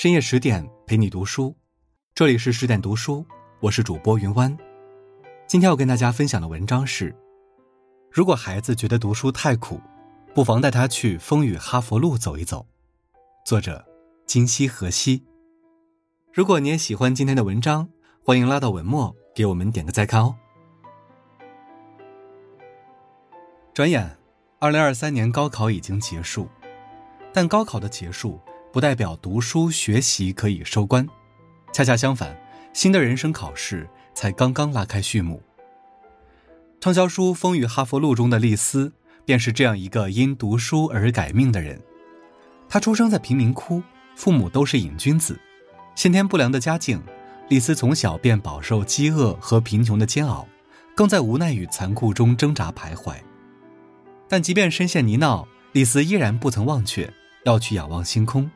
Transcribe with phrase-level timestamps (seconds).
[0.00, 1.54] 深夜十点陪你读书，
[2.14, 3.22] 这里是十点读书，
[3.60, 4.56] 我是主播云湾。
[5.46, 7.14] 今天要跟大家分享的文章是：
[8.10, 9.78] 如果孩子觉得读书太苦，
[10.34, 12.66] 不妨带他去风雨哈佛路走一走。
[13.44, 13.84] 作者：
[14.24, 15.22] 金希何西。
[16.32, 17.86] 如果你也喜欢今天的文章，
[18.24, 20.34] 欢迎拉到文末给我们点个再看哦。
[23.74, 24.16] 转眼，
[24.60, 26.48] 二零二三年高考已经结束，
[27.34, 28.40] 但高考的结束
[28.72, 31.06] 不代表读书学习可以收官，
[31.72, 32.36] 恰恰相反，
[32.72, 35.42] 新的人生考试才刚刚拉开序幕。
[36.80, 38.92] 畅销书《风雨哈佛路》中的丽丝，
[39.24, 41.80] 便是这样一个因读书而改命的人。
[42.68, 43.82] 她出生在贫民窟，
[44.14, 45.38] 父母都是瘾君子。
[45.96, 47.02] 先天不良的家境，
[47.48, 50.46] 丽丝从小便饱受饥饿和贫穷的煎熬，
[50.94, 53.16] 更在无奈与残酷中挣扎徘徊。
[54.28, 57.12] 但即便身陷泥淖，丽丝依然不曾忘却
[57.44, 58.48] 要去仰望星空。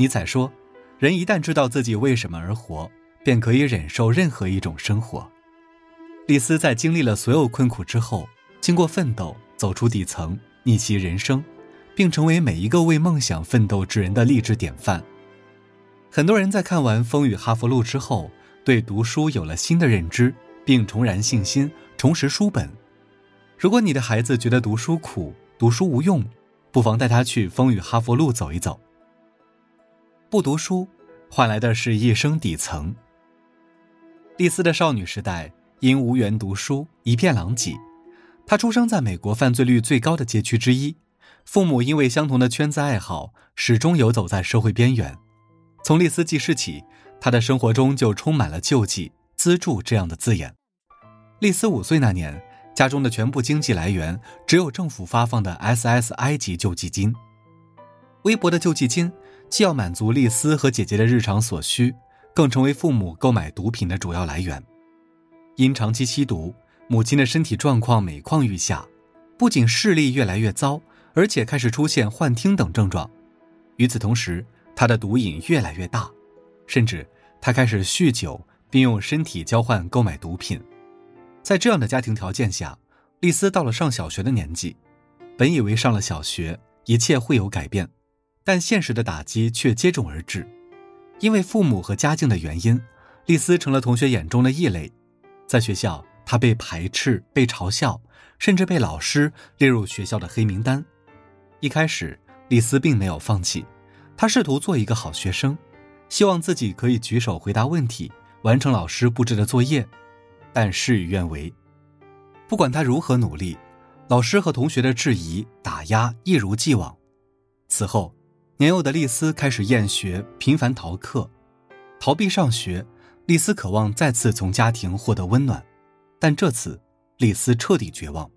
[0.00, 0.50] 尼采说
[0.98, 2.90] ：“人一旦知道自己为什么而活，
[3.22, 5.30] 便可以忍受任何一种生活。”
[6.26, 8.26] 丽丝在经历了所有困苦之后，
[8.62, 11.44] 经过奋斗，走出底层，逆袭人生，
[11.94, 15.04] 并成为每一个为梦想奋斗之人的励志典范。
[16.10, 18.30] 很多人在看完《风雨哈佛路》之后，
[18.64, 22.70] 对读书有了新的认知，并重燃信心，重拾书本。
[23.58, 26.24] 如果你的孩子觉得读书苦、读书无用，
[26.72, 28.80] 不妨带他去风雨哈佛路走一走。
[30.30, 30.86] 不读书，
[31.28, 32.94] 换来的是一生底层。
[34.36, 37.74] 丽丝的少女时代因无缘读书，一片狼藉。
[38.46, 40.94] 她出生在美国犯罪率最高的街区之一，
[41.44, 45.18] 父母因为相同的圈子爱好，始终游走在社会边缘。
[45.82, 46.84] 从丽丝记事起，
[47.20, 50.54] 她的生活中就充满了救济、资助这样的字眼。
[51.40, 52.40] 丽丝五岁那年，
[52.72, 57.12] 家中的全部经济来源只有政府发放的 SSI 级救济金。
[58.22, 59.10] 微薄的救济金
[59.50, 61.92] 既要满足丽丝和姐姐的日常所需，
[62.32, 64.62] 更成为父母购买毒品的主要来源。
[65.56, 66.54] 因长期吸毒，
[66.88, 68.86] 母亲的身体状况每况愈下，
[69.36, 70.80] 不仅视力越来越糟，
[71.12, 73.10] 而且开始出现幻听等症状。
[73.76, 76.08] 与此同时，他的毒瘾越来越大，
[76.66, 77.06] 甚至
[77.40, 80.60] 他开始酗酒，并用身体交换购买毒品。
[81.42, 82.78] 在这样的家庭条件下，
[83.18, 84.76] 丽丝到了上小学的年纪，
[85.36, 87.88] 本以为上了小学一切会有改变，
[88.44, 90.48] 但现实的打击却接踵而至。
[91.20, 92.80] 因为父母和家境的原因，
[93.26, 94.90] 丽丝成了同学眼中的异类。
[95.46, 98.00] 在学校，她被排斥、被嘲笑，
[98.38, 100.84] 甚至被老师列入学校的黑名单。
[101.60, 102.18] 一开始，
[102.48, 103.66] 丽丝并没有放弃。
[104.16, 105.56] 她试图做一个好学生，
[106.08, 108.10] 希望自己可以举手回答问题，
[108.42, 109.86] 完成老师布置的作业，
[110.52, 111.52] 但事与愿违。
[112.48, 113.58] 不管她如何努力，
[114.08, 116.96] 老师和同学的质疑、打压一如既往。
[117.68, 118.14] 此后，
[118.60, 121.30] 年幼的丽丝开始厌学，频繁逃课，
[121.98, 122.84] 逃避上学。
[123.24, 125.64] 丽丝渴望再次从家庭获得温暖，
[126.18, 126.78] 但这次，
[127.16, 128.30] 丽丝彻底绝望。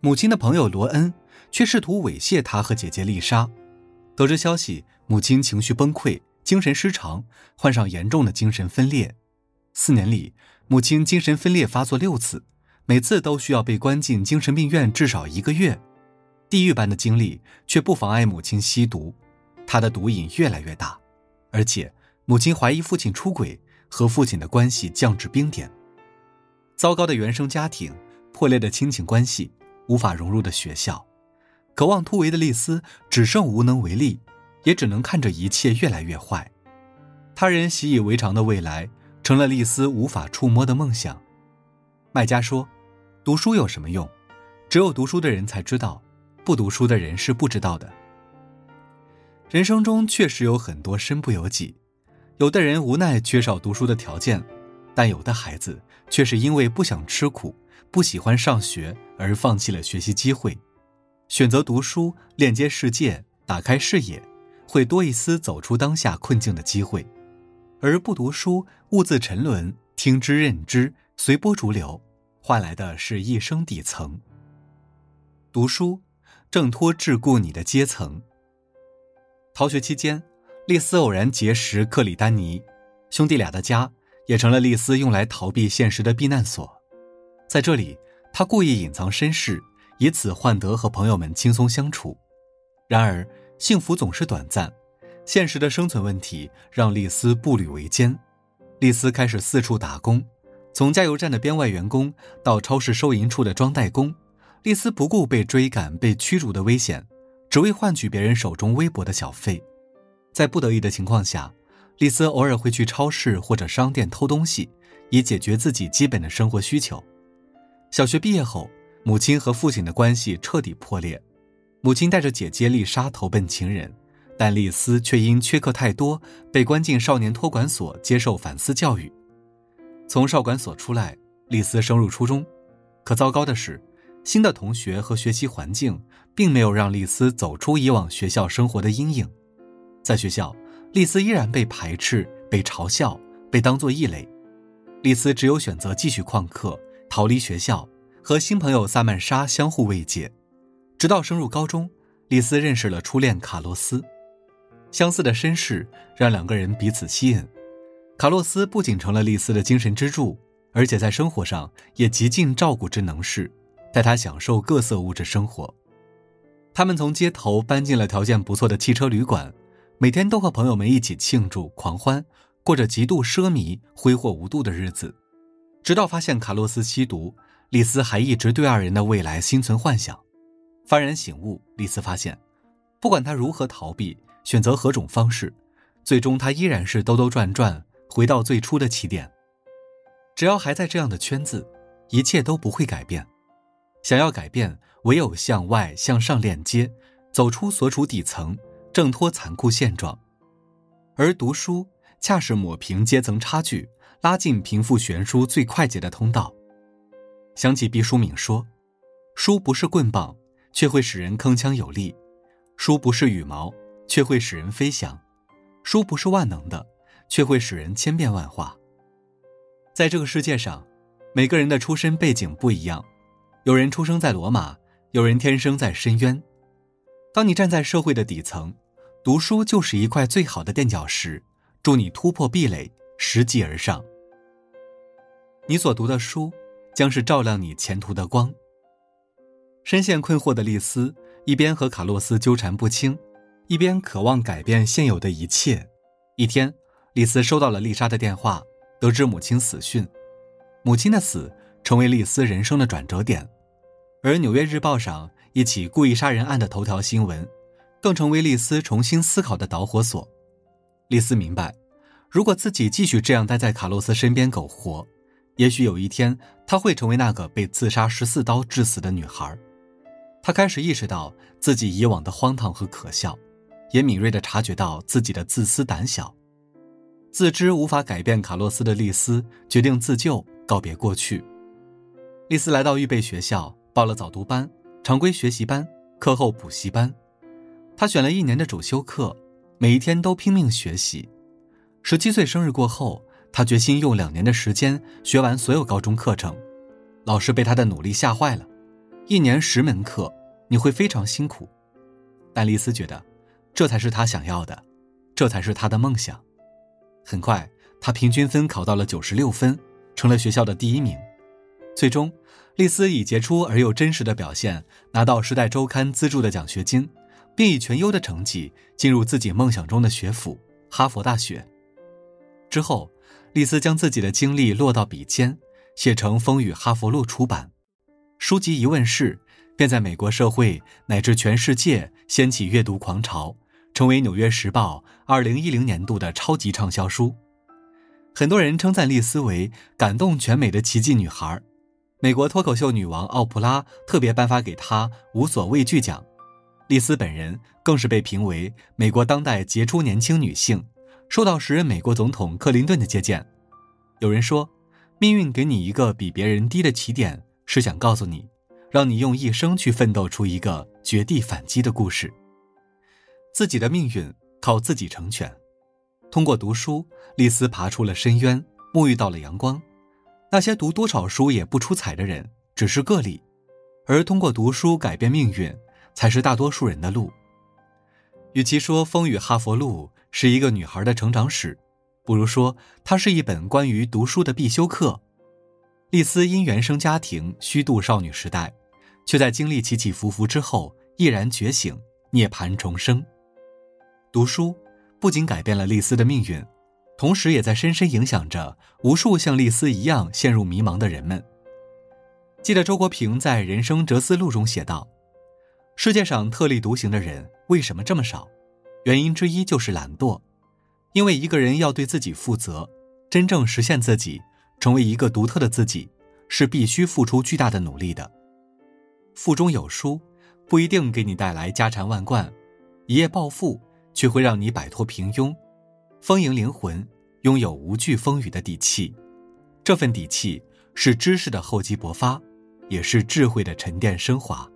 [0.00, 1.14] 母亲的朋友罗恩
[1.52, 3.48] 却试图猥亵她和姐姐丽莎。
[4.16, 7.22] 得知消息，母亲情绪崩溃，精神失常，
[7.56, 9.14] 患上严重的精神分裂。
[9.72, 10.34] 四年里，
[10.66, 12.42] 母亲精神分裂发作六次，
[12.86, 15.80] 每次都需要被关进精神病院至少一个月。
[16.50, 19.14] 地狱般的经历却不妨碍母亲吸毒，
[19.70, 20.98] 他的毒瘾越来越大，
[21.50, 21.92] 而且
[22.24, 25.70] 母亲怀疑父亲出轨，和父亲的关系降至冰点。
[26.74, 27.94] 糟糕的原生家庭，
[28.32, 29.52] 破裂的亲情关系，
[29.86, 31.06] 无法融入的学校。
[31.74, 34.18] 渴望突围的丽丝只剩无能为力，
[34.64, 36.50] 也只能看着一切越来越坏。
[37.34, 38.88] 他人习以为常的未来，
[39.22, 41.20] 成了丽丝无法触摸的梦想。
[42.12, 42.66] 卖家说
[43.22, 44.08] ：“读书有什么用？
[44.70, 46.00] 只有读书的人才知道，
[46.42, 47.92] 不读书的人是不知道的。”
[49.50, 51.74] 人生中确实有很多身不由己，
[52.36, 54.44] 有的人无奈缺少读书的条件，
[54.94, 57.56] 但有的孩子却是因为不想吃苦、
[57.90, 60.56] 不喜欢上学而放弃了学习机会。
[61.28, 64.22] 选择读书，链接世界，打开视野，
[64.68, 67.02] 会多一丝走出当下困境的机会；
[67.80, 71.98] 而不读书，兀自沉沦，听之任之，随波逐流，
[72.42, 74.20] 换来的是一生底层。
[75.50, 76.02] 读书，
[76.50, 78.20] 挣脱桎梏你的阶层。
[79.58, 80.22] 逃学期间，
[80.68, 82.62] 丽丝偶然结识克里丹尼，
[83.10, 83.90] 兄弟俩的家
[84.28, 86.80] 也成了丽丝用来逃避现实的避难所。
[87.48, 87.98] 在这里，
[88.32, 89.60] 他故意隐藏身世。
[89.98, 92.16] 以此换得和朋友们轻松相处，
[92.86, 93.26] 然而
[93.58, 94.72] 幸福总是短暂，
[95.24, 98.16] 现实的生存问题让丽丝步履维艰。
[98.78, 100.24] 丽丝开始四处打工，
[100.72, 102.14] 从加油站的编外员工
[102.44, 104.14] 到超市收银处的装袋工，
[104.62, 107.04] 丽丝不顾被追赶、被驱逐的危险，
[107.50, 109.62] 只为换取别人手中微薄的小费。
[110.32, 111.52] 在不得已的情况下，
[111.98, 114.68] 丽丝偶尔会去超市或者商店偷东西，
[115.10, 117.02] 以解决自己基本的生活需求。
[117.90, 118.70] 小学毕业后，
[119.02, 121.20] 母亲和父亲的关系彻底破裂，
[121.80, 123.92] 母亲带着姐姐丽莎投奔情人，
[124.36, 126.20] 但丽丝却因缺课太多，
[126.52, 129.10] 被关进少年托管所接受反思教育。
[130.06, 131.16] 从少管所出来，
[131.48, 132.44] 丽丝升入初中，
[133.04, 133.82] 可糟糕的是，
[134.24, 136.02] 新的同学和学习环境
[136.34, 139.28] 并没有让丽丝走出以往学校生活的阴影。
[140.02, 140.54] 在学校，
[140.92, 143.18] 丽丝依然被排斥、被嘲笑、
[143.50, 144.28] 被当作异类。
[145.02, 146.78] 丽丝只有选择继续旷课、
[147.08, 147.88] 逃离学校，
[148.22, 150.30] 和新朋友萨曼莎相互慰藉。
[150.98, 151.88] 直到升入高中，
[152.28, 154.04] 丽丝认识了初恋卡洛斯，
[154.90, 157.46] 相似的身世让两个人彼此吸引。
[158.16, 160.36] 卡洛斯不仅成了丽丝的精神支柱，
[160.72, 163.50] 而且在生活上也极尽照顾之能事，
[163.92, 165.72] 带他享受各色物质生活。
[166.74, 169.52] 他们从街头搬进了条件不错的汽车旅馆，
[169.98, 172.24] 每天都和朋友们一起庆祝狂欢，
[172.62, 175.14] 过着极度奢靡、挥霍无度的日子。
[175.82, 177.34] 直到发现卡洛斯吸毒，
[177.70, 180.18] 丽丝还一直对二人的未来心存幻想。
[180.86, 182.38] 幡然醒悟，丽丝发现，
[183.00, 185.52] 不管他如何逃避，选择何种方式，
[186.04, 187.84] 最终他依然是兜兜转转。
[188.10, 189.30] 回到最初的起点。
[190.34, 191.68] 只要还在这样的圈子，
[192.08, 193.26] 一切都不会改变。
[194.08, 194.74] 想要改变，
[195.04, 196.90] 唯有向外向上链接，
[197.30, 198.56] 走出所处底层，
[198.90, 200.18] 挣脱残酷现状。
[201.14, 201.86] 而读书
[202.18, 203.86] 恰是抹平阶层差距、
[204.22, 206.50] 拉近贫富悬殊最快捷的通道。
[207.54, 208.66] 想起毕淑敏说
[209.36, 210.34] ：“书不是棍棒，
[210.72, 212.14] 却会使人铿锵有力；
[212.78, 213.70] 书不是羽毛，
[214.06, 215.18] 却会使人飞翔；
[215.84, 216.86] 书不是万能的。”
[217.28, 218.74] 却会使人千变万化。
[219.92, 220.86] 在这个世界上，
[221.34, 223.04] 每个人的出身背景不一样，
[223.68, 224.78] 有人出生在罗马，
[225.10, 226.42] 有人天生在深渊。
[227.34, 228.72] 当你站在社会的底层，
[229.22, 231.42] 读书就是一块最好的垫脚石，
[231.82, 234.02] 助你突破壁垒，拾级而上。
[235.66, 236.50] 你所读的书，
[236.94, 238.50] 将是照亮你前途的光。
[239.84, 243.18] 深陷困惑的丽丝，一边和卡洛斯纠缠不清，
[243.66, 245.86] 一边渴望改变现有的一切。
[246.36, 246.72] 一天。
[247.12, 248.62] 丽丝收到了丽莎的电话，
[248.98, 250.08] 得知母亲死讯。
[250.82, 251.52] 母亲的死
[251.84, 253.46] 成为丽丝人生的转折点，
[254.20, 257.48] 而《纽约日报》上一起故意杀人案的头条新闻，
[258.02, 260.28] 更成为丽丝重新思考的导火索。
[261.06, 261.72] 丽丝明白，
[262.28, 265.06] 如果自己继续这样待在卡洛斯身边苟活，
[265.54, 266.36] 也许有一天
[266.66, 269.56] 她会成为那个被自杀十四刀致死的女孩。
[270.42, 273.38] 她开始意识到自己以往的荒唐和可笑，
[273.92, 276.34] 也敏锐地察觉到自己的自私胆小。
[277.30, 281.44] 自知无法改变卡洛斯的丽丝决定自救，告别过去。
[282.48, 284.70] 丽丝来到预备学校，报了早读班、
[285.02, 285.84] 常规学习班、
[286.20, 287.12] 课后补习班。
[287.96, 289.36] 他选了一年的主修课，
[289.76, 291.28] 每一天都拼命学习。
[292.04, 293.20] 十七岁生日过后，
[293.52, 296.56] 他决心用两年的时间学完所有高中课程。
[297.24, 298.64] 老师被他的努力吓坏了，
[299.26, 300.32] 一年十门课，
[300.68, 301.68] 你会非常辛苦。
[302.54, 303.20] 但丽丝觉得，
[303.74, 304.80] 这才是她想要的，
[305.34, 306.40] 这才是她的梦想。
[307.24, 307.68] 很快，
[308.00, 309.76] 他平均分考到了九十六分，
[310.14, 311.18] 成了学校的第一名。
[311.96, 312.32] 最终，
[312.78, 317.10] 丽丝以杰出而又真实的表现拿到《时代周刊》资助的奖学金，
[317.56, 320.56] 并以全优的成绩进入自己梦想中的学府——
[320.88, 321.66] 哈佛大学。
[322.70, 323.10] 之后，
[323.52, 325.58] 丽丝将自己的经历落到笔尖，
[325.96, 327.72] 写成《风雨哈佛路》出版。
[328.38, 329.40] 书籍一问世，
[329.76, 333.56] 便在美国社会乃至全世界掀起阅读狂潮。
[333.92, 337.34] 成为《纽约时报》二零一零年度的超级畅销书，
[338.36, 341.60] 很多人称赞丽丝为感动全美的奇迹女孩。
[342.20, 346.24] 美国脱口秀女王奥普拉特别颁发给她无所畏惧奖。
[346.88, 350.84] 丽丝本人更是被评为美国当代杰出年轻女性，
[351.28, 353.46] 受到时任美国总统克林顿的接见。
[354.18, 354.68] 有人说，
[355.18, 358.48] 命运给你一个比别人低的起点，是想告诉你，
[358.90, 362.32] 让你用一生去奋斗出一个绝地反击的故事。
[363.54, 365.54] 自己的命运靠自己成全。
[366.32, 367.06] 通过读书，
[367.36, 369.80] 丽丝爬出了深渊，沐浴到了阳光。
[370.50, 373.38] 那些读多少书也不出彩的人，只是个例；
[374.06, 375.74] 而通过读书改变命运，
[376.14, 377.30] 才是大多数人的路。
[378.54, 381.78] 与其说《风雨哈佛路》是一个女孩的成长史，
[382.24, 382.74] 不如说
[383.04, 385.20] 它是一本关于读书的必修课。
[386.10, 388.72] 丽丝因原生家庭虚度少女时代，
[389.26, 391.94] 却在经历起起伏伏之后毅然觉醒，
[392.30, 393.22] 涅槃重生。
[394.32, 394.74] 读书
[395.20, 396.64] 不仅改变了丽丝的命运，
[397.18, 401.44] 同时也在深深影响着无数像丽丝一样陷入迷茫的人们。
[402.62, 405.06] 记得周国平在《人生哲思录》中写道
[405.96, 408.48] ：“世界上特立独行的人为什么这么少？
[409.04, 410.40] 原因之一就是懒惰，
[411.12, 412.88] 因为一个人要对自己负责，
[413.28, 414.40] 真正实现自己，
[414.78, 416.08] 成为一个独特的自己，
[416.48, 418.30] 是必须付出巨大的努力的。
[419.34, 420.20] 腹中有书，
[420.68, 422.52] 不一定给你带来家产万贯，
[423.06, 423.80] 一夜暴富
[424.14, 425.54] 却会让你摆脱平庸，
[426.20, 427.06] 丰盈灵魂，
[427.42, 429.14] 拥有无惧风雨的底气。
[429.82, 430.62] 这份底气
[430.94, 432.40] 是知识的厚积薄发，
[432.88, 434.70] 也是智慧的沉淀升华。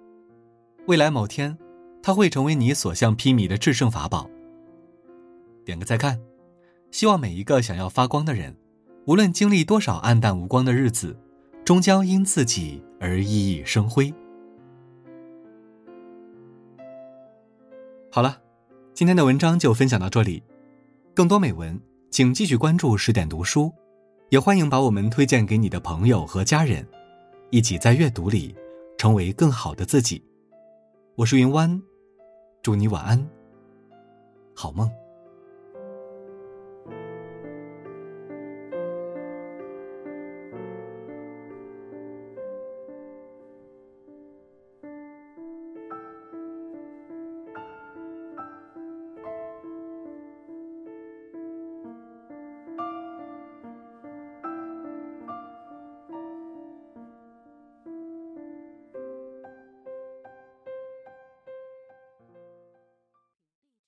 [0.87, 1.59] 未来某天。
[2.05, 4.29] 它会成为你所向披靡的制胜法宝。
[5.65, 6.21] 点个再看，
[6.91, 8.57] 希望每一个想要发光的人，
[9.07, 11.17] 无论经历多少暗淡无光的日子，
[11.65, 14.13] 终将因自己而熠熠生辉。
[18.11, 18.43] 好了，
[18.93, 20.43] 今天的文章就分享到这里。
[21.15, 21.79] 更多美文，
[22.11, 23.71] 请继续关注十点读书，
[24.31, 26.87] 也欢迎把我们推荐给你的朋友和家人，
[27.51, 28.55] 一起在阅读里
[28.97, 30.25] 成为更好的自己。
[31.15, 31.81] 我是云湾。
[32.63, 33.29] 祝你晚安，
[34.55, 34.91] 好梦。